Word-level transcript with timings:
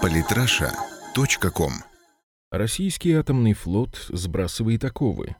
Политраша.ком 0.00 1.72
Российский 2.50 3.12
атомный 3.12 3.52
флот 3.54 4.06
сбрасывает 4.08 4.84
оковы. 4.84 5.36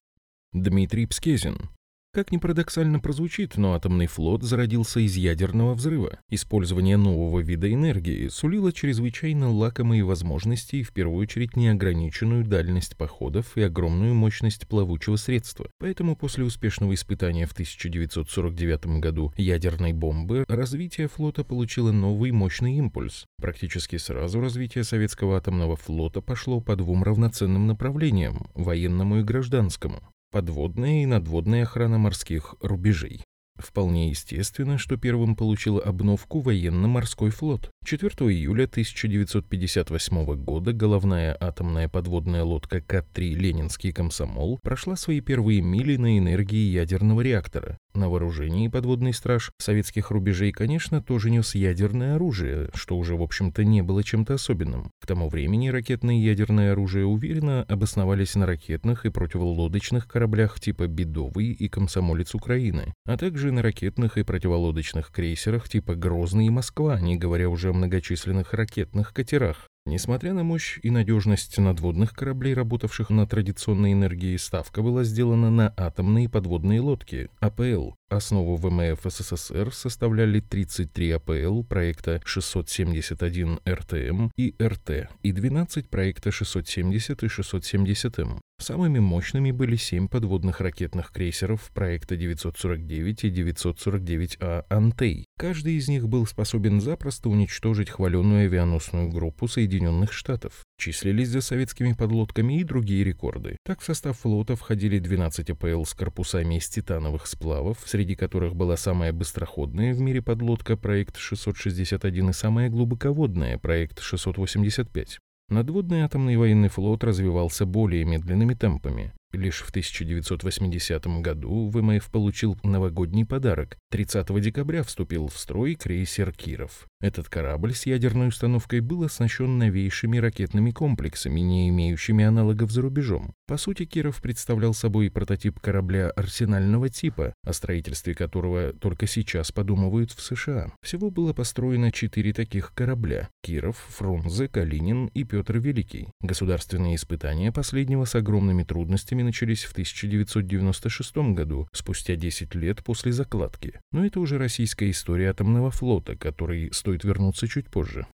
Дмитрий 0.53 1.07
Пскезин, 1.07 1.71
как 2.13 2.31
ни 2.31 2.37
парадоксально 2.37 3.01
прозвучит, 3.01 3.57
но 3.57 3.73
атомный 3.73 4.07
флот 4.07 4.43
зародился 4.43 5.01
из 5.01 5.17
ядерного 5.17 5.75
взрыва. 5.75 6.19
Использование 6.29 6.99
нового 6.99 7.41
вида 7.41 7.73
энергии 7.73 8.29
сулило 8.29 8.71
чрезвычайно 8.71 9.51
лакомые 9.51 10.05
возможности 10.05 10.77
и 10.77 10.83
в 10.83 10.93
первую 10.93 11.23
очередь 11.23 11.57
неограниченную 11.57 12.45
дальность 12.45 12.97
походов 12.97 13.57
и 13.57 13.63
огромную 13.63 14.15
мощность 14.15 14.69
плавучего 14.69 15.17
средства. 15.17 15.71
Поэтому 15.79 16.15
после 16.15 16.45
успешного 16.45 16.93
испытания 16.93 17.47
в 17.47 17.53
1949 17.53 19.01
году 19.01 19.33
ядерной 19.39 19.95
бомбы 19.95 20.45
развитие 20.49 21.09
флота 21.09 21.45
получило 21.45 21.93
новый 21.93 22.31
мощный 22.31 22.77
импульс. 22.77 23.25
Практически 23.41 23.97
сразу 23.97 24.41
развитие 24.41 24.85
советского 24.85 25.39
атомного 25.39 25.77
флота 25.77 26.21
пошло 26.21 26.61
по 26.61 26.77
двум 26.77 27.03
равноценным 27.03 27.67
направлениям– 27.67 28.47
военному 28.55 29.21
и 29.21 29.23
гражданскому 29.23 30.03
подводная 30.33 31.03
и 31.03 31.07
надводная 31.07 31.63
охрана 31.63 31.99
морских 31.99 32.57
рубежей. 32.61 33.23
Вполне 33.57 34.09
естественно, 34.09 34.79
что 34.79 34.97
первым 34.97 35.37
получил 35.37 35.79
обновку 35.79 36.41
военно-морской 36.41 37.31
флот. 37.31 37.71
4 37.85 38.11
июля 38.33 38.65
1958 38.65 40.35
года 40.37 40.73
головная 40.73 41.37
атомная 41.39 41.89
подводная 41.89 42.45
лодка 42.45 42.81
К-3 42.81 43.35
«Ленинский 43.35 43.93
комсомол» 43.93 44.59
прошла 44.63 44.97
свои 44.97 45.21
первые 45.21 45.61
мили 45.61 45.97
на 45.97 46.19
энергии 46.19 46.71
ядерного 46.71 47.21
реактора. 47.21 47.79
На 47.95 48.09
вооружении 48.09 48.69
подводный 48.69 49.13
страж 49.13 49.53
советских 49.59 50.11
рубежей, 50.11 50.51
конечно, 50.51 51.03
тоже 51.03 51.31
нес 51.31 51.55
ядерное 51.55 52.15
оружие, 52.15 52.71
что 52.75 52.97
уже, 52.97 53.17
в 53.17 53.23
общем-то, 53.23 53.65
не 53.65 53.83
было 53.83 54.03
чем-то 54.03 54.35
особенным. 54.35 54.91
К 54.99 55.07
тому 55.07 55.29
времени 55.29 55.69
ракетное 55.69 56.15
и 56.15 56.23
ядерное 56.23 56.73
оружие 56.73 57.05
уверенно 57.05 57.65
обосновались 57.65 58.35
на 58.35 58.47
ракетных 58.47 59.05
и 59.05 59.11
противолодочных 59.11 60.09
кораблях 60.09 60.59
типа 60.59 60.87
«Бедовый» 60.87 61.53
и 61.53 61.69
«Комсомолец 61.69 62.35
Украины», 62.35 62.95
а 63.05 63.19
также 63.19 63.53
на 63.53 63.61
ракетных 63.61 64.17
и 64.17 64.23
противолодочных 64.23 65.11
крейсерах 65.11 65.69
типа 65.69 65.95
«Грозный» 65.95 66.47
и 66.47 66.51
«Москва», 66.51 66.99
не 66.99 67.17
говоря 67.17 67.51
уже 67.51 67.71
о 67.71 67.75
многочисленных 67.75 68.55
ракетных 68.55 69.13
катерах. 69.13 69.69
Несмотря 69.85 70.33
на 70.33 70.45
мощь 70.45 70.79
и 70.83 70.91
надежность 70.91 71.59
надводных 71.59 72.15
кораблей, 72.15 72.55
работавших 72.55 73.11
на 73.11 73.27
традиционной 73.27 73.93
энергии, 73.93 74.37
ставка 74.37 74.81
была 74.81 75.03
сделана 75.03 75.51
на 75.51 75.75
атомные 75.77 76.29
подводные 76.29 76.81
лодки, 76.81 77.29
АПЛ, 77.41 77.93
Основу 78.13 78.57
ВМФ 78.57 79.01
СССР 79.03 79.73
составляли 79.73 80.41
33 80.41 81.13
АПЛ 81.13 81.63
проекта 81.63 82.21
671 82.25 83.61
РТМ 83.67 84.29
и 84.37 84.55
РТ 84.63 85.09
и 85.23 85.33
12 85.33 85.89
проекта 85.89 86.31
670 86.31 87.23
и 87.23 87.27
670М. 87.27 88.39
Самыми 88.59 88.99
мощными 88.99 89.51
были 89.51 89.77
7 89.77 90.09
подводных 90.09 90.61
ракетных 90.61 91.11
крейсеров 91.11 91.71
проекта 91.75 92.17
949 92.17 93.25
и 93.25 93.31
949А 93.31 94.67
«Антей». 94.69 95.25
Каждый 95.39 95.75
из 95.75 95.89
них 95.89 96.07
был 96.07 96.27
способен 96.27 96.81
запросто 96.81 97.29
уничтожить 97.29 97.91
хваленную 97.91 98.45
авианосную 98.45 99.09
группу 99.09 99.49
Соединенных 99.73 100.13
Штатов. 100.13 100.65
Числились 100.79 101.29
за 101.29 101.41
советскими 101.41 101.95
подлодками 101.95 102.61
и 102.61 102.65
другие 102.65 103.05
рекорды. 103.05 103.57
Так 103.65 103.81
в 103.81 103.85
состав 103.85 104.19
флота 104.19 104.55
входили 104.55 104.99
12 104.99 105.49
АПЛ 105.49 105.85
с 105.85 105.95
корпусами 105.95 106.57
из 106.57 106.69
титановых 106.69 107.27
сплавов, 107.27 107.79
среди 107.87 108.15
которых 108.15 108.55
была 108.55 108.77
самая 108.77 109.15
быстроходная 109.15 109.95
в 109.95 110.01
мире 110.01 110.21
подлодка 110.21 110.77
проект 110.77 111.17
661 111.17 112.31
и 112.31 112.33
самая 112.35 112.69
глубоководная 112.69 113.57
проект 113.57 114.01
685. 114.01 115.19
Надводный 115.49 116.03
атомный 116.03 116.37
военный 116.37 116.69
флот 116.69 117.03
развивался 117.03 117.65
более 117.65 118.05
медленными 118.05 118.53
темпами. 118.53 119.15
Лишь 119.33 119.63
в 119.63 119.71
1980 119.71 121.07
году 121.23 121.71
ВМФ 121.71 122.11
получил 122.11 122.59
новогодний 122.63 123.25
подарок. 123.25 123.79
30 123.91 124.41
декабря 124.43 124.83
вступил 124.83 125.29
в 125.29 125.39
строй 125.39 125.75
крейсер 125.75 126.33
«Киров». 126.33 126.87
Этот 127.01 127.29
корабль 127.29 127.75
с 127.75 127.87
ядерной 127.87 128.29
установкой 128.29 128.81
был 128.81 129.03
оснащен 129.05 129.59
новейшими 129.59 130.19
ракетными 130.19 130.71
комплексами, 130.71 131.41
не 131.41 131.71
имеющими 131.71 132.25
аналогов 132.25 132.71
за 132.71 132.83
рубежом. 132.83 133.33
По 133.47 133.57
сути, 133.57 133.87
Киров 133.87 134.21
представлял 134.21 134.75
собой 134.75 135.11
прототип 135.11 135.59
корабля 135.61 136.11
арсенального 136.11 136.91
типа, 136.91 137.35
о 137.45 137.53
строительстве 137.53 138.15
которого 138.15 138.73
только 138.75 139.07
сейчас 139.07 139.51
подумывают 139.51 140.13
в 140.13 140.21
США. 140.21 140.73
Всего 140.83 141.11
было 141.11 141.33
построено 141.33 141.91
четыре 141.91 142.33
таких 142.33 142.73
корабля– 142.75 143.31
Киров, 143.43 143.79
Фрунзе, 143.89 144.47
Калинин 144.47 145.07
и 145.07 145.25
Петр 145.25 145.59
Великий. 145.59 146.09
Государственные 146.21 146.97
испытания 146.97 147.51
последнего 147.51 148.05
с 148.05 148.15
огромными 148.15 148.63
трудностями 148.63 149.22
начались 149.23 149.65
в 149.65 149.73
1996 149.73 151.17
году, 151.35 151.69
спустя 151.73 152.17
10 152.17 152.55
лет 152.55 152.83
после 152.83 153.13
закладки. 153.13 153.81
Но 153.93 154.05
это 154.05 154.21
уже 154.21 154.39
российская 154.39 154.91
история 154.91 155.31
атомного 155.31 155.71
флота, 155.71 156.17
который 156.17 156.73
стоит 156.73 157.05
вернуться 157.05 157.49
чуть 157.49 157.69
позже. 157.69 158.07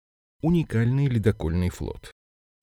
Уникальный 0.43 1.07
ледокольный 1.07 1.71
флот. 1.71 2.11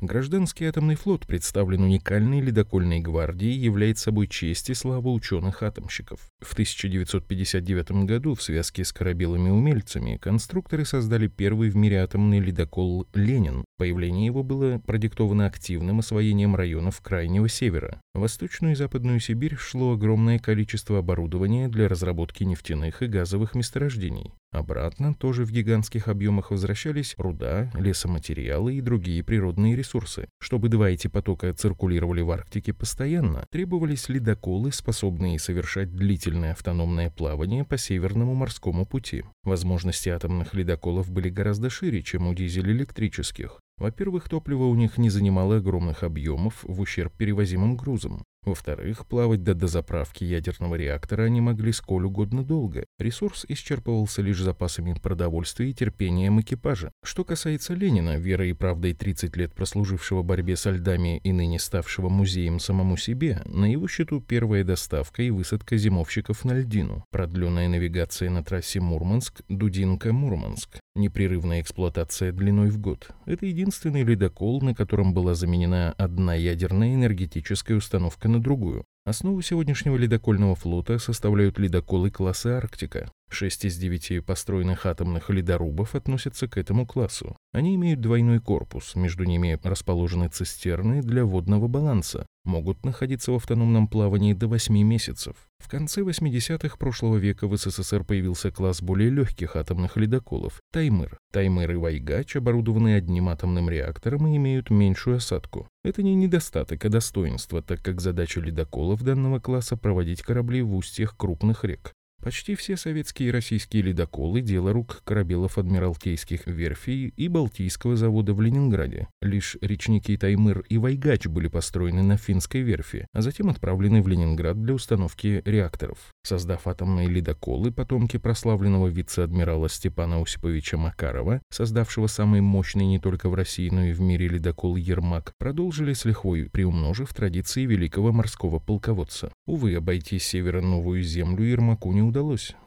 Гражданский 0.05 0.66
атомный 0.66 0.95
флот 0.95 1.25
представлен 1.25 1.81
уникальной 1.81 2.39
ледокольной 2.39 2.99
гвардией, 2.99 3.57
является 3.57 4.05
собой 4.05 4.27
честь 4.27 4.69
и 4.69 4.75
слава 4.75 5.09
ученых-атомщиков. 5.09 6.19
В 6.41 6.53
1959 6.53 8.05
году 8.05 8.35
в 8.35 8.43
связке 8.43 8.85
с 8.85 8.93
корабелами-умельцами 8.93 10.17
конструкторы 10.17 10.85
создали 10.85 11.27
первый 11.27 11.69
в 11.69 11.75
мире 11.75 12.01
атомный 12.03 12.39
ледокол 12.39 13.07
«Ленин». 13.16 13.66
Появление 13.77 14.27
его 14.27 14.43
было 14.43 14.77
продиктовано 14.77 15.47
активным 15.47 15.99
освоением 15.99 16.55
районов 16.55 17.01
Крайнего 17.01 17.49
Севера. 17.49 17.99
В 18.13 18.19
Восточную 18.19 18.73
и 18.73 18.75
Западную 18.75 19.19
Сибирь 19.19 19.55
шло 19.57 19.93
огромное 19.93 20.37
количество 20.39 20.99
оборудования 20.99 21.67
для 21.67 21.87
разработки 21.87 22.43
нефтяных 22.43 23.01
и 23.01 23.07
газовых 23.07 23.55
месторождений. 23.55 24.31
Обратно 24.55 25.13
тоже 25.13 25.43
в 25.43 25.51
гигантских 25.51 26.07
объемах 26.07 26.49
возвращались 26.49 27.13
руда, 27.17 27.69
лесоматериалы 27.73 28.75
и 28.75 28.81
другие 28.81 29.21
природные 29.21 29.75
ресурсы. 29.75 30.29
Чтобы 30.39 30.69
два 30.69 30.91
эти 30.91 31.07
потока 31.07 31.53
циркулировали 31.53 32.21
в 32.21 32.31
Арктике 32.31 32.73
постоянно, 32.73 33.45
требовались 33.51 34.07
ледоколы, 34.07 34.71
способные 34.71 35.39
совершать 35.39 35.93
длительное 35.93 36.53
автономное 36.53 37.09
плавание 37.09 37.66
по 37.66 37.77
Северному 37.77 38.33
морскому 38.33 38.85
пути. 38.85 39.25
Возможности 39.43 40.07
атомных 40.07 40.53
ледоколов 40.53 41.11
были 41.11 41.27
гораздо 41.27 41.69
шире, 41.69 42.01
чем 42.01 42.25
у 42.27 42.33
дизель-электрических. 42.33 43.59
Во-первых, 43.77 44.29
топливо 44.29 44.63
у 44.63 44.75
них 44.75 44.97
не 44.97 45.09
занимало 45.09 45.57
огромных 45.57 46.03
объемов 46.03 46.63
в 46.63 46.79
ущерб 46.79 47.11
перевозимым 47.17 47.75
грузам. 47.75 48.23
Во-вторых, 48.45 49.07
плавать 49.07 49.44
до 49.44 49.56
дозаправки 49.56 50.23
ядерного 50.23 50.75
реактора 50.75 51.23
они 51.23 51.41
могли 51.41 51.72
сколь 51.72 52.06
угодно 52.06 52.44
долго. 52.44 52.85
Ресурс 53.00 53.44
исчерпывался 53.47 54.22
лишь 54.22 54.39
запасами 54.39 54.94
продовольствия 54.94 55.72
и 55.72 55.73
терпением 55.73 56.39
экипажа. 56.41 56.91
Что 57.03 57.23
касается 57.23 57.73
Ленина, 57.73 58.17
верой 58.17 58.51
и 58.51 58.53
правдой 58.53 58.94
30 58.94 59.35
лет 59.35 59.55
прослужившего 59.55 60.22
борьбе 60.22 60.55
со 60.55 60.69
льдами 60.69 61.17
и 61.17 61.31
ныне 61.31 61.57
ставшего 61.57 62.07
музеем 62.07 62.59
самому 62.59 62.97
себе, 62.97 63.41
на 63.45 63.66
его 63.66 63.88
счету 63.88 64.22
первая 64.22 64.63
доставка 64.63 65.23
и 65.23 65.31
высадка 65.31 65.75
зимовщиков 65.78 66.45
на 66.45 66.53
льдину, 66.59 67.03
продленная 67.09 67.67
навигация 67.67 68.29
на 68.29 68.44
трассе 68.44 68.79
Мурманск-Дудинка-Мурманск, 68.79 70.78
непрерывная 70.95 71.61
эксплуатация 71.61 72.31
длиной 72.31 72.69
в 72.69 72.79
год. 72.79 73.09
Это 73.25 73.47
единственный 73.47 74.03
ледокол, 74.03 74.61
на 74.61 74.75
котором 74.75 75.16
была 75.16 75.34
заменена 75.34 75.95
одна 75.97 76.35
ядерная 76.35 76.94
энергетическая 76.94 77.75
установка 77.75 78.29
на 78.35 78.41
другую. 78.41 78.85
Основу 79.06 79.41
сегодняшнего 79.41 79.96
ледокольного 79.96 80.56
флота 80.56 81.00
составляют 81.00 81.59
ледоколы 81.59 82.12
класса 82.12 82.57
«Арктика». 82.57 83.12
Шесть 83.30 83.66
из 83.66 83.78
девяти 83.78 84.19
построенных 84.19 84.86
атомных 84.86 85.30
ледорубов 85.30 85.96
относятся 85.96 86.47
к 86.47 86.58
этому 86.58 86.86
классу. 86.86 87.36
Они 87.52 87.75
имеют 87.75 88.00
двойной 88.00 88.40
корпус, 88.40 88.96
между 88.96 89.23
ними 89.23 89.59
расположены 89.64 90.29
цистерны 90.29 91.02
для 91.02 91.26
водного 91.26 91.67
баланса, 91.67 92.28
могут 92.46 92.85
находиться 92.85 93.32
в 93.32 93.35
автономном 93.35 93.88
плавании 93.88 94.34
до 94.34 94.47
8 94.47 94.73
месяцев. 94.84 95.35
В 95.58 95.67
конце 95.67 96.02
80-х 96.02 96.78
прошлого 96.78 97.17
века 97.17 97.47
в 97.47 97.58
СССР 97.58 98.03
появился 98.03 98.52
класс 98.52 98.82
более 98.82 99.09
легких 99.09 99.55
атомных 99.55 99.97
ледоколов– 99.97 100.61
Таймыр. 100.72 101.17
Таймыр 101.34 101.72
и 101.72 101.76
Вайгач 101.76 102.35
оборудованы 102.35 102.96
одним 102.96 103.29
атомным 103.29 103.70
реактором 103.70 104.28
и 104.28 104.38
имеют 104.38 104.70
меньшую 104.70 105.17
осадку. 105.17 105.67
Это 105.84 106.03
не 106.03 106.14
недостаток, 106.14 106.85
а 106.85 106.90
достоинство, 106.90 107.61
так 107.61 107.82
как 107.82 107.99
задача 107.99 108.40
ледоколов 108.40 109.02
данного 109.02 109.40
класса– 109.40 109.76
проводить 109.78 110.22
корабли 110.22 110.61
в 110.61 110.76
устьях 110.76 111.17
крупных 111.17 111.64
рек. 111.64 111.95
Почти 112.25 112.55
все 112.55 112.75
советские 112.75 113.29
и 113.29 113.31
российские 113.31 113.83
ледоколы– 113.83 114.41
дело 114.41 114.73
рук 114.73 115.03
корабелов 115.03 115.59
адмиралтейских 115.59 116.47
верфей 116.47 117.13
и 117.16 117.27
Балтийского 117.27 117.95
завода 117.95 118.33
в 118.33 118.41
Ленинграде. 118.41 119.09
Лишь 119.22 119.57
речники 119.61 120.17
Таймыр 120.17 120.61
и 120.61 120.79
Вайгач 120.79 121.27
были 121.27 121.49
построены 121.49 122.01
на 122.01 122.17
финской 122.17 122.61
верфи, 122.61 123.05
а 123.13 123.22
затем 123.22 123.51
отправлены 123.51 124.01
в 124.01 124.07
Ленинград 124.07 124.59
для 124.59 124.73
установки 124.73 125.43
реакторов. 125.45 125.99
Создав 126.23 126.66
атомные 126.66 127.07
ледоколы, 127.07 127.72
потомки 127.72 128.17
прославленного 128.17 128.87
вице-адмирала 128.87 129.69
Степана 129.69 130.19
Осиповича 130.19 130.77
Макарова, 130.77 131.43
создавшего 131.51 132.07
самый 132.07 132.41
мощный 132.41 132.87
не 132.87 132.97
только 132.97 133.29
в 133.29 133.35
России, 133.35 133.69
но 133.69 133.83
и 133.83 133.93
в 133.93 134.01
мире 134.01 134.29
ледокол 134.29 134.77
«Ермак», 134.77 135.33
продолжили 135.37 135.93
с 135.93 136.05
лихвой, 136.05 136.49
приумножив 136.49 137.13
традиции 137.13 137.67
великого 137.67 138.11
морского 138.11 138.57
полководца. 138.57 139.31
Увы, 139.45 139.75
обойти 139.75 140.17
с 140.17 140.23
севера 140.23 140.61
новую 140.61 141.03
землю 141.03 141.43
Ермаку 141.43 141.91
не 141.91 142.01
удалось, 142.01 142.15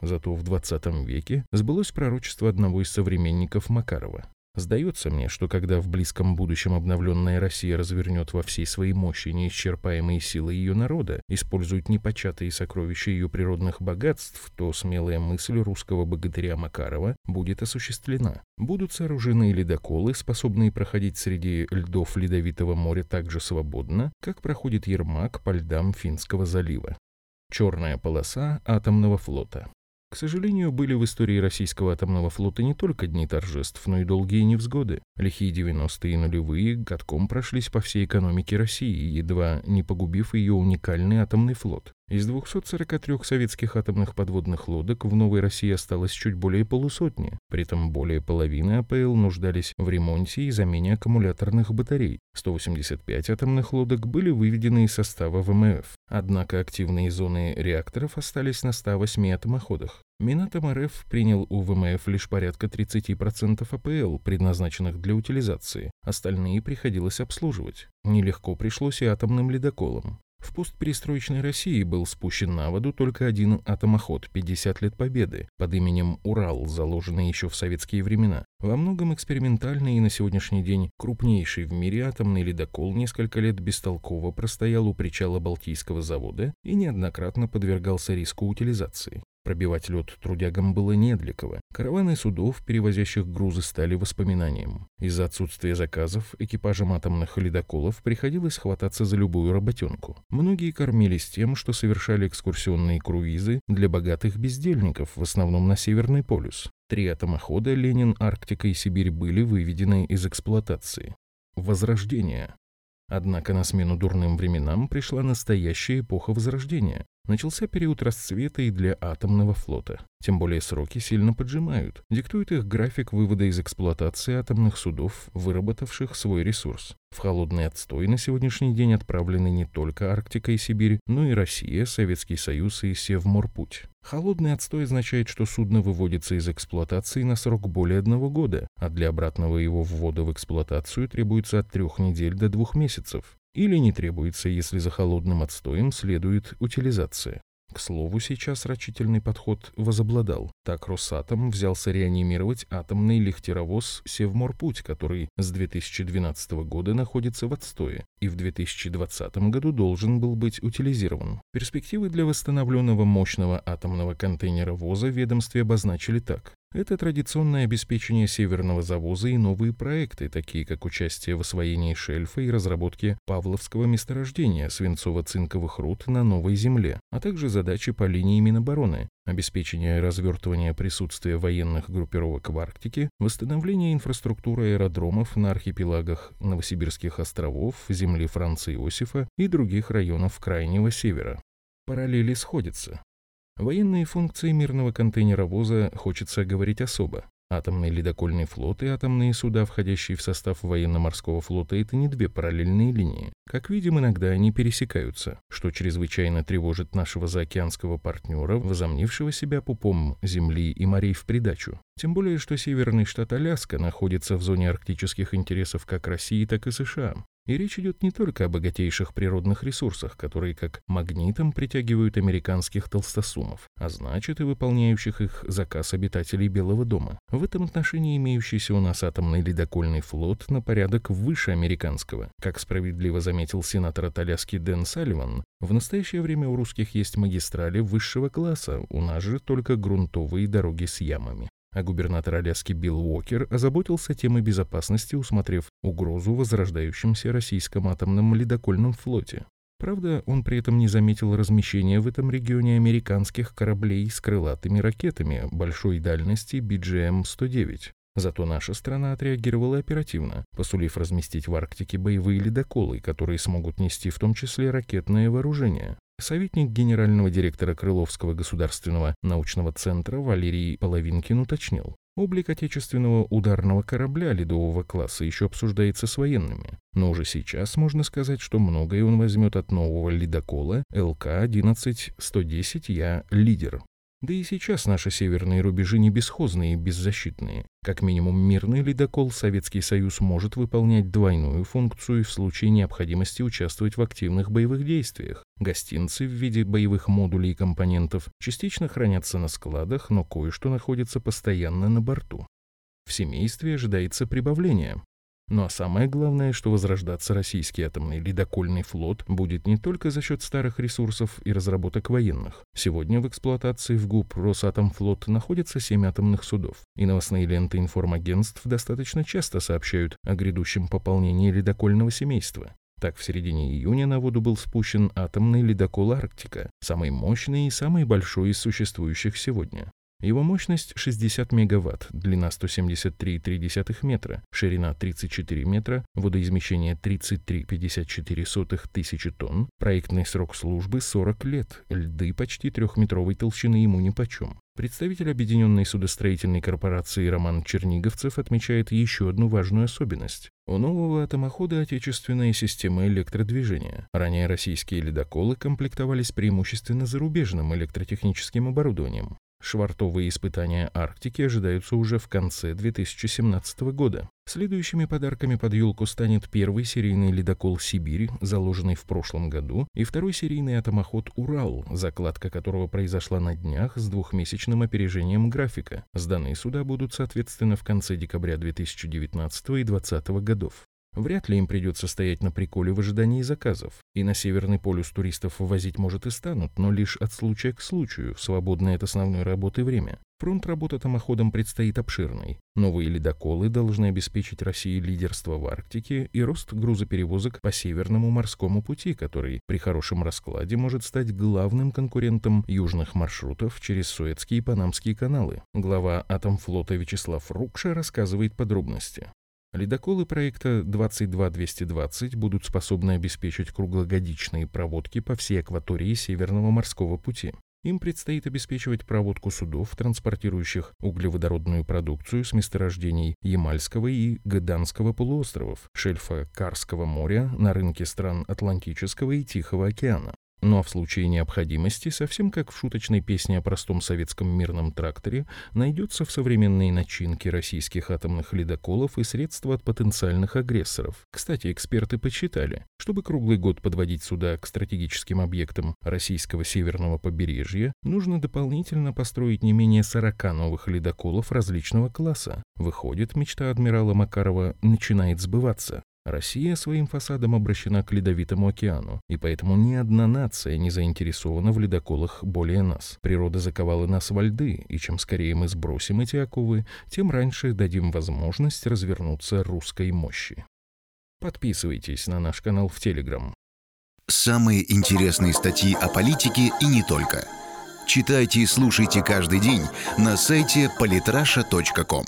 зато 0.01 0.33
в 0.33 0.43
20 0.43 0.85
веке 1.05 1.45
сбылось 1.51 1.91
пророчество 1.91 2.49
одного 2.49 2.81
из 2.81 2.89
современников 2.89 3.69
Макарова. 3.69 4.25
Сдается 4.55 5.09
мне, 5.09 5.29
что 5.29 5.47
когда 5.47 5.79
в 5.79 5.87
близком 5.87 6.35
будущем 6.35 6.73
обновленная 6.73 7.39
Россия 7.39 7.77
развернет 7.77 8.33
во 8.33 8.41
всей 8.41 8.65
своей 8.65 8.93
мощи 8.93 9.29
неисчерпаемые 9.29 10.19
силы 10.19 10.53
ее 10.53 10.73
народа, 10.73 11.21
использует 11.29 11.87
непочатые 11.87 12.51
сокровища 12.51 13.11
ее 13.11 13.29
природных 13.29 13.81
богатств, 13.81 14.51
то 14.55 14.73
смелая 14.73 15.19
мысль 15.19 15.59
русского 15.59 16.03
богатыря 16.03 16.57
Макарова 16.57 17.15
будет 17.25 17.61
осуществлена. 17.61 18.41
Будут 18.57 18.91
сооружены 18.91 19.53
ледоколы, 19.53 20.13
способные 20.13 20.71
проходить 20.71 21.17
среди 21.17 21.67
льдов 21.71 22.17
Ледовитого 22.17 22.75
моря 22.75 23.03
так 23.03 23.31
же 23.31 23.39
свободно, 23.39 24.11
как 24.21 24.41
проходит 24.41 24.87
Ермак 24.87 25.41
по 25.41 25.51
льдам 25.51 25.93
Финского 25.93 26.45
залива. 26.45 26.97
Черная 27.51 27.97
полоса 27.97 28.61
атомного 28.65 29.17
флота. 29.17 29.71
К 30.11 30.15
сожалению, 30.15 30.71
были 30.71 30.95
в 30.95 31.03
истории 31.03 31.37
российского 31.37 31.93
атомного 31.93 32.31
флота 32.31 32.63
не 32.63 32.73
только 32.73 33.05
дни 33.05 33.27
торжеств, 33.27 33.85
но 33.85 33.99
и 33.99 34.05
долгие 34.05 34.41
невзгоды. 34.41 35.03
Лихие 35.17 35.53
90-е 35.53 36.13
и 36.13 36.17
нулевые 36.17 36.75
годком 36.75 37.27
прошлись 37.27 37.69
по 37.69 37.79
всей 37.79 38.05
экономике 38.05 38.57
России, 38.57 39.11
едва 39.11 39.61
не 39.67 39.83
погубив 39.83 40.33
ее 40.33 40.53
уникальный 40.53 41.17
атомный 41.17 41.53
флот. 41.53 41.93
Из 42.09 42.25
243 42.25 43.17
советских 43.21 43.75
атомных 43.75 44.15
подводных 44.15 44.67
лодок 44.67 45.05
в 45.05 45.15
Новой 45.15 45.41
России 45.41 45.71
осталось 45.71 46.11
чуть 46.11 46.33
более 46.33 46.65
полусотни. 46.65 47.37
При 47.51 47.61
этом 47.61 47.91
более 47.91 48.19
половины 48.19 48.77
АПЛ 48.77 49.13
нуждались 49.13 49.75
в 49.77 49.87
ремонте 49.89 50.41
и 50.41 50.49
замене 50.49 50.93
аккумуляторных 50.93 51.71
батарей. 51.71 52.17
185 52.33 53.29
атомных 53.29 53.73
лодок 53.73 54.07
были 54.07 54.31
выведены 54.31 54.85
из 54.85 54.93
состава 54.93 55.43
ВМФ. 55.43 55.98
Однако 56.09 56.59
активные 56.59 57.11
зоны 57.11 57.53
реакторов 57.55 58.17
остались 58.17 58.63
на 58.63 58.71
108 58.71 59.31
атомоходах. 59.31 60.01
Минатом 60.19 60.69
РФ 60.69 61.05
принял 61.09 61.45
у 61.49 61.61
ВМФ 61.61 62.07
лишь 62.07 62.27
порядка 62.27 62.67
30% 62.67 63.65
АПЛ, 63.69 64.17
предназначенных 64.17 64.99
для 64.99 65.15
утилизации. 65.15 65.91
Остальные 66.01 66.61
приходилось 66.61 67.19
обслуживать. 67.19 67.87
Нелегко 68.03 68.55
пришлось 68.55 69.01
и 69.01 69.05
атомным 69.05 69.51
ледоколам. 69.51 70.19
В 70.39 70.53
постперестроечной 70.53 71.41
России 71.41 71.83
был 71.83 72.05
спущен 72.05 72.55
на 72.55 72.71
воду 72.71 72.91
только 72.93 73.25
один 73.25 73.61
атомоход 73.65 74.29
«50 74.33 74.77
лет 74.81 74.95
Победы» 74.95 75.47
под 75.57 75.73
именем 75.73 76.19
«Урал», 76.23 76.65
заложенный 76.65 77.27
еще 77.27 77.49
в 77.49 77.55
советские 77.55 78.03
времена. 78.03 78.45
Во 78.59 78.75
многом 78.75 79.13
экспериментальный 79.13 79.97
и 79.97 79.99
на 79.99 80.09
сегодняшний 80.09 80.63
день 80.63 80.89
крупнейший 80.97 81.65
в 81.65 81.73
мире 81.73 82.05
атомный 82.05 82.43
ледокол 82.43 82.93
несколько 82.93 83.39
лет 83.39 83.59
бестолково 83.59 84.31
простоял 84.31 84.87
у 84.87 84.93
причала 84.93 85.39
Балтийского 85.39 86.01
завода 86.01 86.53
и 86.63 86.73
неоднократно 86.73 87.47
подвергался 87.47 88.13
риску 88.15 88.47
утилизации. 88.47 89.23
Пробивать 89.43 89.89
лед 89.89 90.17
трудягам 90.21 90.73
было 90.73 90.91
не 90.91 91.15
для 91.15 91.33
кого. 91.33 91.59
Караваны 91.73 92.15
судов, 92.15 92.63
перевозящих 92.65 93.27
грузы, 93.27 93.61
стали 93.61 93.95
воспоминанием. 93.95 94.87
Из-за 94.99 95.25
отсутствия 95.25 95.75
заказов 95.75 96.35
экипажам 96.39 96.93
атомных 96.93 97.37
ледоколов 97.37 98.03
приходилось 98.03 98.57
хвататься 98.57 99.05
за 99.05 99.15
любую 99.15 99.53
работенку. 99.53 100.17
Многие 100.29 100.71
кормились 100.71 101.29
тем, 101.29 101.55
что 101.55 101.73
совершали 101.73 102.27
экскурсионные 102.27 102.99
круизы 102.99 103.61
для 103.67 103.89
богатых 103.89 104.37
бездельников, 104.37 105.15
в 105.15 105.21
основном 105.21 105.67
на 105.67 105.77
Северный 105.77 106.23
полюс. 106.23 106.69
Три 106.89 107.07
атомохода 107.07 107.73
«Ленин», 107.73 108.15
«Арктика» 108.19 108.67
и 108.67 108.73
«Сибирь» 108.73 109.11
были 109.11 109.41
выведены 109.41 110.05
из 110.05 110.25
эксплуатации. 110.25 111.15
Возрождение. 111.55 112.55
Однако 113.09 113.53
на 113.53 113.63
смену 113.63 113.97
дурным 113.97 114.37
временам 114.37 114.87
пришла 114.87 115.23
настоящая 115.23 115.99
эпоха 115.99 116.31
Возрождения. 116.31 117.05
Начался 117.29 117.67
период 117.67 118.01
расцвета 118.01 118.63
и 118.63 118.71
для 118.71 118.97
атомного 118.99 119.53
флота. 119.53 119.99
Тем 120.19 120.39
более 120.39 120.61
сроки 120.61 120.97
сильно 120.97 121.31
поджимают. 121.31 122.01
Диктует 122.09 122.51
их 122.51 122.67
график 122.67 123.13
вывода 123.13 123.43
из 123.43 123.59
эксплуатации 123.59 124.33
атомных 124.33 124.77
судов, 124.77 125.29
выработавших 125.35 126.15
свой 126.15 126.41
ресурс. 126.41 126.95
В 127.11 127.19
холодный 127.19 127.67
отстой 127.67 128.07
на 128.07 128.17
сегодняшний 128.17 128.73
день 128.73 128.95
отправлены 128.95 129.51
не 129.51 129.65
только 129.65 130.11
Арктика 130.11 130.51
и 130.51 130.57
Сибирь, 130.57 130.99
но 131.05 131.23
и 131.23 131.33
Россия, 131.33 131.85
Советский 131.85 132.35
Союз 132.35 132.83
и 132.83 132.95
Севморпуть. 132.95 133.83
Холодный 134.01 134.53
отстой 134.53 134.85
означает, 134.85 135.29
что 135.29 135.45
судно 135.45 135.81
выводится 135.81 136.33
из 136.33 136.49
эксплуатации 136.49 137.21
на 137.21 137.35
срок 137.35 137.69
более 137.69 137.99
одного 137.99 138.31
года, 138.31 138.67
а 138.75 138.89
для 138.89 139.09
обратного 139.09 139.57
его 139.57 139.83
ввода 139.83 140.23
в 140.23 140.31
эксплуатацию 140.31 141.07
требуется 141.07 141.59
от 141.59 141.69
трех 141.69 141.99
недель 141.99 142.33
до 142.33 142.49
двух 142.49 142.73
месяцев 142.73 143.38
или 143.53 143.77
не 143.77 143.91
требуется, 143.91 144.49
если 144.49 144.79
за 144.79 144.89
холодным 144.89 145.41
отстоем 145.41 145.91
следует 145.91 146.53
утилизация. 146.59 147.41
К 147.71 147.79
слову, 147.79 148.19
сейчас 148.19 148.65
рачительный 148.65 149.21
подход 149.21 149.71
возобладал. 149.77 150.51
Так 150.65 150.87
Росатом 150.87 151.51
взялся 151.51 151.91
реанимировать 151.91 152.65
атомный 152.71 153.19
лихтеровоз 153.19 154.01
«Севморпуть», 154.05 154.81
который 154.81 155.29
с 155.37 155.51
2012 155.51 156.51
года 156.65 156.95
находится 156.95 157.47
в 157.47 157.53
отстое 157.53 158.05
и 158.19 158.27
в 158.27 158.35
2020 158.35 159.37
году 159.49 159.71
должен 159.71 160.19
был 160.19 160.35
быть 160.35 160.63
утилизирован. 160.63 161.41
Перспективы 161.53 162.09
для 162.09 162.25
восстановленного 162.25 163.05
мощного 163.05 163.61
атомного 163.63 164.15
контейнеровоза 164.15 165.07
ведомстве 165.07 165.61
обозначили 165.61 166.19
так. 166.19 166.55
Это 166.71 166.97
традиционное 166.97 167.63
обеспечение 167.63 168.27
северного 168.27 168.83
завоза 168.83 169.27
и 169.29 169.37
новые 169.37 169.73
проекты, 169.73 170.29
такие 170.29 170.65
как 170.65 170.85
участие 170.85 171.35
в 171.35 171.41
освоении 171.41 171.95
шельфа 171.95 172.41
и 172.41 172.51
разработке 172.51 173.17
Павловского 173.25 173.85
месторождения 173.85 174.69
свинцово-цинковых 174.69 175.79
руд 175.79 176.05
на 176.05 176.23
новой 176.23 176.55
земле, 176.55 176.99
а 177.09 177.19
также 177.19 177.49
задачи 177.49 177.91
по 177.91 178.03
линии 178.03 178.39
Минобороны, 178.39 179.09
обеспечение 179.25 179.97
и 179.97 180.01
развертывание 180.01 180.75
присутствия 180.75 181.37
военных 181.37 181.89
группировок 181.89 182.51
в 182.51 182.59
Арктике, 182.59 183.09
восстановление 183.19 183.91
инфраструктуры 183.93 184.73
аэродромов 184.73 185.35
на 185.37 185.49
архипелагах 185.49 186.33
Новосибирских 186.39 187.17
островов, 187.17 187.77
земли 187.89 188.27
Франца 188.27 188.71
Иосифа 188.71 189.27
и 189.39 189.47
других 189.47 189.89
районов 189.89 190.39
Крайнего 190.39 190.91
Севера. 190.91 191.41
Параллели 191.87 192.35
сходятся. 192.35 193.01
Военные 193.59 194.05
функции 194.05 194.53
мирного 194.53 194.93
контейнеровоза 194.93 195.91
хочется 195.93 196.45
говорить 196.45 196.79
особо. 196.79 197.25
Атомный 197.51 197.89
ледокольный 197.89 198.45
флот 198.45 198.83
и 198.83 198.87
атомные 198.87 199.33
суда, 199.33 199.65
входящие 199.65 200.15
в 200.15 200.21
состав 200.21 200.63
военно-морского 200.63 201.41
флота, 201.41 201.75
это 201.75 201.97
не 201.97 202.07
две 202.07 202.29
параллельные 202.29 202.93
линии. 202.93 203.33
Как 203.49 203.69
видим, 203.69 203.99
иногда 203.99 204.27
они 204.27 204.53
пересекаются, 204.53 205.41
что 205.49 205.71
чрезвычайно 205.71 206.45
тревожит 206.45 206.95
нашего 206.95 207.27
заокеанского 207.27 207.97
партнера, 207.97 208.57
возомнившего 208.59 209.33
себя 209.33 209.61
пупом 209.61 210.17
земли 210.21 210.71
и 210.71 210.85
морей 210.85 211.11
в 211.11 211.25
придачу. 211.25 211.81
Тем 211.99 212.13
более, 212.13 212.37
что 212.37 212.55
северный 212.55 213.03
штат 213.03 213.33
Аляска 213.33 213.77
находится 213.77 214.37
в 214.37 214.41
зоне 214.41 214.69
арктических 214.69 215.33
интересов 215.33 215.85
как 215.85 216.07
России, 216.07 216.45
так 216.45 216.65
и 216.65 216.71
США. 216.71 217.13
И 217.45 217.57
речь 217.57 217.77
идет 217.77 218.01
не 218.03 218.11
только 218.11 218.45
о 218.45 218.47
богатейших 218.47 219.13
природных 219.13 219.65
ресурсах, 219.65 220.15
которые 220.15 220.55
как 220.55 220.81
магнитом 220.87 221.51
притягивают 221.51 222.15
американских 222.15 222.87
толстосумов, 222.87 223.67
а 223.77 223.89
значит 223.89 224.39
и 224.39 224.43
выполняющих 224.43 225.19
их 225.19 225.43
заказ 225.45 225.93
обитателей 225.93 226.47
Белого 226.47 226.85
дома. 226.85 227.19
В 227.27 227.43
этом 227.43 227.63
отношении 227.63 228.15
имеющийся 228.15 228.75
у 228.75 228.79
нас 228.79 229.03
атомный 229.03 229.41
ледокольный 229.41 229.99
флот 229.99 230.49
на 230.49 230.61
порядок 230.61 231.09
выше 231.09 231.51
американского. 231.51 232.31
Как 232.41 232.61
справедливо 232.61 233.19
заметил 233.19 233.61
сенатор 233.61 234.05
от 234.05 234.19
Аляски 234.19 234.57
Дэн 234.57 234.85
Салливан, 234.85 235.43
в 235.59 235.73
настоящее 235.73 236.21
время 236.21 236.47
у 236.47 236.55
русских 236.55 236.95
есть 236.95 237.17
магистрали 237.17 237.81
высшего 237.81 238.29
класса, 238.29 238.85
у 238.87 239.01
нас 239.01 239.21
же 239.21 239.39
только 239.39 239.75
грунтовые 239.75 240.47
дороги 240.47 240.85
с 240.85 241.01
ямами 241.01 241.49
а 241.71 241.83
губернатор 241.83 242.35
Аляски 242.35 242.73
Билл 242.73 242.99
Уокер 242.99 243.47
озаботился 243.49 244.13
темой 244.13 244.41
безопасности, 244.41 245.15
усмотрев 245.15 245.69
угрозу 245.83 246.33
возрождающемся 246.33 247.31
российском 247.31 247.87
атомном 247.87 248.35
ледокольном 248.35 248.93
флоте. 248.93 249.45
Правда, 249.79 250.23
он 250.25 250.43
при 250.43 250.57
этом 250.57 250.77
не 250.77 250.89
заметил 250.89 251.35
размещения 251.37 252.01
в 252.01 252.07
этом 252.07 252.29
регионе 252.29 252.75
американских 252.75 253.55
кораблей 253.55 254.09
с 254.09 254.19
крылатыми 254.19 254.79
ракетами 254.79 255.47
большой 255.51 255.99
дальности 255.99 256.57
BGM-109. 256.57 257.91
Зато 258.15 258.45
наша 258.45 258.73
страна 258.73 259.13
отреагировала 259.13 259.77
оперативно, 259.77 260.43
посулив 260.55 260.97
разместить 260.97 261.47
в 261.47 261.55
Арктике 261.55 261.97
боевые 261.97 262.41
ледоколы, 262.41 262.99
которые 262.99 263.39
смогут 263.39 263.79
нести 263.79 264.09
в 264.09 264.19
том 264.19 264.33
числе 264.33 264.71
ракетное 264.71 265.29
вооружение. 265.29 265.97
Советник 266.19 266.69
генерального 266.69 267.29
директора 267.29 267.75
Крыловского 267.75 268.33
государственного 268.33 269.15
научного 269.23 269.71
центра 269.71 270.17
Валерий 270.17 270.77
Половинкин 270.77 271.39
уточнил. 271.39 271.95
Облик 272.17 272.49
отечественного 272.49 273.23
ударного 273.29 273.81
корабля 273.81 274.33
ледового 274.33 274.83
класса 274.83 275.23
еще 275.23 275.45
обсуждается 275.45 276.05
с 276.05 276.17
военными, 276.17 276.77
но 276.93 277.09
уже 277.09 277.23
сейчас 277.23 277.77
можно 277.77 278.03
сказать, 278.03 278.41
что 278.41 278.59
многое 278.59 279.05
он 279.05 279.17
возьмет 279.17 279.55
от 279.55 279.71
нового 279.71 280.09
ледокола 280.09 280.83
ЛК-11-110 280.93 282.91
«Я 282.91 283.23
лидер». 283.29 283.81
Да 284.21 284.33
и 284.33 284.43
сейчас 284.43 284.85
наши 284.85 285.11
северные 285.11 285.61
рубежи 285.61 285.97
не 285.97 286.09
бесхозные 286.09 286.73
и 286.73 286.75
беззащитные. 286.75 287.65
Как 287.85 288.01
минимум 288.01 288.37
мирный 288.37 288.81
ледокол 288.81 289.31
Советский 289.31 289.79
Союз 289.79 290.19
может 290.19 290.57
выполнять 290.57 291.09
двойную 291.09 291.63
функцию 291.63 292.25
в 292.25 292.29
случае 292.29 292.71
необходимости 292.71 293.41
участвовать 293.41 293.95
в 293.95 294.01
активных 294.01 294.51
боевых 294.51 294.85
действиях. 294.85 295.45
Гостинцы 295.57 296.25
в 296.25 296.31
виде 296.31 296.65
боевых 296.65 297.07
модулей 297.07 297.51
и 297.51 297.55
компонентов 297.55 298.27
частично 298.41 298.89
хранятся 298.89 299.37
на 299.37 299.47
складах, 299.47 300.09
но 300.09 300.25
кое-что 300.25 300.69
находится 300.69 301.21
постоянно 301.21 301.87
на 301.87 302.01
борту. 302.01 302.45
В 303.05 303.13
семействе 303.13 303.75
ожидается 303.75 304.27
прибавление. 304.27 305.01
Ну 305.49 305.63
а 305.63 305.69
самое 305.69 306.07
главное, 306.07 306.53
что 306.53 306.71
возрождаться 306.71 307.33
российский 307.33 307.81
атомный 307.81 308.19
ледокольный 308.19 308.83
флот 308.83 309.23
будет 309.27 309.65
не 309.65 309.77
только 309.77 310.11
за 310.11 310.21
счет 310.21 310.43
старых 310.43 310.79
ресурсов 310.79 311.39
и 311.43 311.51
разработок 311.51 312.11
военных. 312.11 312.63
Сегодня 312.75 313.19
в 313.19 313.27
эксплуатации 313.27 313.97
в 313.97 314.07
ГУП 314.07 314.35
Росатомфлот 314.35 315.27
находится 315.27 315.79
семь 315.79 316.05
атомных 316.05 316.43
судов, 316.43 316.77
и 316.95 317.07
новостные 317.07 317.47
ленты 317.47 317.79
информагентств 317.79 318.61
достаточно 318.63 319.23
часто 319.23 319.59
сообщают 319.59 320.17
о 320.23 320.35
грядущем 320.35 320.87
пополнении 320.87 321.51
ледокольного 321.51 322.11
семейства. 322.11 322.75
Так, 323.01 323.15
в 323.15 323.23
середине 323.23 323.71
июня 323.71 324.05
на 324.05 324.19
воду 324.19 324.41
был 324.41 324.57
спущен 324.57 325.11
атомный 325.15 325.61
ледокол 325.61 326.11
«Арктика», 326.11 326.69
самый 326.81 327.09
мощный 327.09 327.67
и 327.67 327.71
самый 327.71 328.03
большой 328.03 328.49
из 328.49 328.57
существующих 328.57 329.37
сегодня. 329.37 329.89
Его 330.21 330.43
мощность 330.43 330.91
60 330.97 331.53
мегаватт, 331.53 332.07
длина 332.11 332.49
173,3 332.49 333.95
метра, 334.01 334.43
ширина 334.51 334.93
34 334.93 335.63
метра, 335.63 336.03
водоизмещение 336.13 336.95
33,54 336.95 338.81
тысячи 338.91 339.31
тонн, 339.31 339.69
проектный 339.79 340.25
срок 340.25 340.55
службы 340.55 340.99
40 340.99 341.45
лет, 341.45 341.83
льды 341.89 342.33
почти 342.33 342.69
трехметровой 342.69 343.35
толщины 343.35 343.77
ему 343.77 344.01
нипочем. 344.01 344.59
Представитель 344.75 345.31
Объединенной 345.31 345.85
судостроительной 345.85 346.59
корпорации 346.59 347.27
Роман 347.27 347.63
Черниговцев 347.63 348.39
отмечает 348.39 348.91
еще 348.91 349.29
одну 349.29 349.47
важную 349.47 349.85
особенность. 349.85 350.49
У 350.67 350.77
нового 350.77 351.23
атомохода 351.23 351.79
отечественная 351.79 352.51
система 352.51 353.07
электродвижения. 353.07 354.07
Ранее 354.13 354.47
российские 354.47 355.01
ледоколы 355.01 355.55
комплектовались 355.55 356.33
преимущественно 356.33 357.05
зарубежным 357.05 357.73
электротехническим 357.73 358.67
оборудованием. 358.67 359.37
Швартовые 359.61 360.29
испытания 360.29 360.89
Арктики 360.93 361.41
ожидаются 361.41 361.95
уже 361.95 362.17
в 362.17 362.27
конце 362.27 362.73
2017 362.73 363.81
года. 363.81 364.29
Следующими 364.45 365.05
подарками 365.05 365.55
под 365.55 365.75
елку 365.75 366.07
станет 366.07 366.49
первый 366.49 366.83
серийный 366.83 367.31
ледокол 367.31 367.77
«Сибирь», 367.77 368.29
заложенный 368.41 368.95
в 368.95 369.03
прошлом 369.03 369.47
году, 369.47 369.87
и 369.93 370.03
второй 370.03 370.33
серийный 370.33 370.77
атомоход 370.77 371.29
«Урал», 371.35 371.85
закладка 371.91 372.49
которого 372.49 372.87
произошла 372.87 373.39
на 373.39 373.55
днях 373.55 373.95
с 373.95 374.07
двухмесячным 374.09 374.81
опережением 374.81 375.51
графика. 375.51 376.03
Сданные 376.15 376.55
суда 376.55 376.83
будут, 376.83 377.13
соответственно, 377.13 377.75
в 377.75 377.83
конце 377.83 378.15
декабря 378.15 378.57
2019 378.57 379.69
и 379.69 379.83
2020 379.83 380.29
годов. 380.43 380.88
Вряд 381.19 381.49
ли 381.49 381.57
им 381.57 381.67
придется 381.67 382.07
стоять 382.07 382.41
на 382.41 382.49
приколе 382.49 382.93
в 382.93 382.99
ожидании 383.01 383.41
заказов. 383.41 383.93
И 384.15 384.23
на 384.23 384.33
Северный 384.33 384.79
полюс 384.79 385.11
туристов 385.11 385.55
ввозить, 385.59 385.97
может, 385.97 386.25
и 386.25 386.29
станут, 386.29 386.79
но 386.79 386.91
лишь 386.91 387.17
от 387.17 387.33
случая 387.33 387.73
к 387.73 387.81
случаю, 387.81 388.33
в 388.35 388.41
свободное 388.41 388.95
от 388.95 389.03
основной 389.03 389.43
работы 389.43 389.83
время. 389.83 390.19
Фронт 390.39 390.65
работы 390.65 390.95
атомоходом 390.95 391.51
предстоит 391.51 391.99
обширный. 391.99 392.57
Новые 392.77 393.09
ледоколы 393.09 393.67
должны 393.67 394.05
обеспечить 394.05 394.61
России 394.61 394.97
лидерство 395.01 395.57
в 395.57 395.67
Арктике 395.67 396.29
и 396.31 396.41
рост 396.41 396.71
грузоперевозок 396.71 397.59
по 397.59 397.73
Северному 397.73 398.29
морскому 398.29 398.81
пути, 398.81 399.13
который 399.13 399.59
при 399.67 399.77
хорошем 399.77 400.23
раскладе 400.23 400.77
может 400.77 401.03
стать 401.03 401.35
главным 401.35 401.91
конкурентом 401.91 402.63
южных 402.69 403.15
маршрутов 403.15 403.81
через 403.81 404.07
Суэцкие 404.07 404.59
и 404.59 404.61
Панамские 404.61 405.17
каналы. 405.17 405.61
Глава 405.73 406.21
Атомфлота 406.29 406.95
Вячеслав 406.95 407.51
Рукша 407.51 407.93
рассказывает 407.93 408.55
подробности. 408.55 409.33
Ледоколы 409.71 410.25
проекта 410.25 410.81
22220 410.83 412.35
будут 412.35 412.65
способны 412.65 413.11
обеспечить 413.11 413.69
круглогодичные 413.69 414.65
проводки 414.65 415.19
по 415.19 415.35
всей 415.35 415.59
акватории 415.59 416.15
Северного 416.15 416.71
морского 416.71 417.17
пути. 417.17 417.53
Им 417.83 417.99
предстоит 417.99 418.47
обеспечивать 418.47 419.05
проводку 419.05 419.51
судов, 419.51 419.95
транспортирующих 419.95 420.93
углеводородную 421.01 421.85
продукцию 421.85 422.43
с 422.43 422.51
месторождений 422.51 423.35
Ямальского 423.43 424.07
и 424.07 424.39
Гаданского 424.43 425.13
полуостровов, 425.13 425.87
шельфа 425.93 426.49
Карского 426.53 427.05
моря 427.05 427.49
на 427.57 427.71
рынке 427.71 428.05
стран 428.05 428.45
Атлантического 428.47 429.33
и 429.33 429.43
Тихого 429.43 429.87
океана. 429.87 430.33
Ну 430.61 430.79
а 430.79 430.83
в 430.83 430.89
случае 430.89 431.27
необходимости, 431.27 432.09
совсем 432.09 432.51
как 432.51 432.71
в 432.71 432.77
шуточной 432.77 433.21
песне 433.21 433.57
о 433.57 433.61
простом 433.61 434.01
советском 434.01 434.49
мирном 434.49 434.91
тракторе, 434.91 435.47
найдется 435.73 436.25
в 436.25 436.31
современной 436.31 436.91
начинке 436.91 437.49
российских 437.49 438.11
атомных 438.11 438.51
ледоколов 438.53 439.17
и 439.17 439.23
средства 439.23 439.75
от 439.75 439.83
потенциальных 439.83 440.55
агрессоров. 440.55 441.27
Кстати, 441.31 441.71
эксперты 441.71 442.17
подсчитали, 442.17 442.85
чтобы 442.97 443.23
круглый 443.23 443.57
год 443.57 443.81
подводить 443.81 444.23
суда 444.23 444.57
к 444.57 444.67
стратегическим 444.67 445.39
объектам 445.39 445.95
российского 446.01 446.65
северного 446.65 447.17
побережья, 447.17 447.93
нужно 448.03 448.41
дополнительно 448.41 449.13
построить 449.13 449.63
не 449.63 449.71
менее 449.71 450.03
40 450.03 450.43
новых 450.53 450.87
ледоколов 450.87 451.51
различного 451.51 452.09
класса. 452.09 452.63
Выходит, 452.75 453.35
мечта 453.35 453.69
адмирала 453.71 454.13
Макарова 454.13 454.75
начинает 454.81 455.39
сбываться. 455.39 456.03
Россия 456.31 456.75
своим 456.75 457.07
фасадом 457.07 457.55
обращена 457.55 458.03
к 458.03 458.11
Ледовитому 458.11 458.67
океану, 458.67 459.21
и 459.29 459.37
поэтому 459.37 459.75
ни 459.75 459.95
одна 459.95 460.27
нация 460.27 460.77
не 460.77 460.89
заинтересована 460.89 461.71
в 461.71 461.79
ледоколах 461.79 462.43
более 462.43 462.83
нас. 462.83 463.17
Природа 463.21 463.59
заковала 463.59 464.07
нас 464.07 464.31
во 464.31 464.43
льды, 464.43 464.85
и 464.87 464.97
чем 464.97 465.19
скорее 465.19 465.55
мы 465.55 465.67
сбросим 465.67 466.21
эти 466.21 466.37
оковы, 466.37 466.85
тем 467.09 467.31
раньше 467.31 467.73
дадим 467.73 468.11
возможность 468.11 468.85
развернуться 468.85 469.63
русской 469.63 470.11
мощи. 470.11 470.65
Подписывайтесь 471.39 472.27
на 472.27 472.39
наш 472.39 472.61
канал 472.61 472.87
в 472.87 472.99
Телеграм. 472.99 473.53
Самые 474.27 474.91
интересные 474.93 475.53
статьи 475.53 475.95
о 475.99 476.07
политике 476.07 476.71
и 476.81 476.85
не 476.85 477.03
только. 477.03 477.47
Читайте 478.05 478.59
и 478.61 478.65
слушайте 478.65 479.23
каждый 479.23 479.59
день 479.59 479.83
на 480.17 480.35
сайте 480.35 480.91
polytrasha.com. 480.99 482.25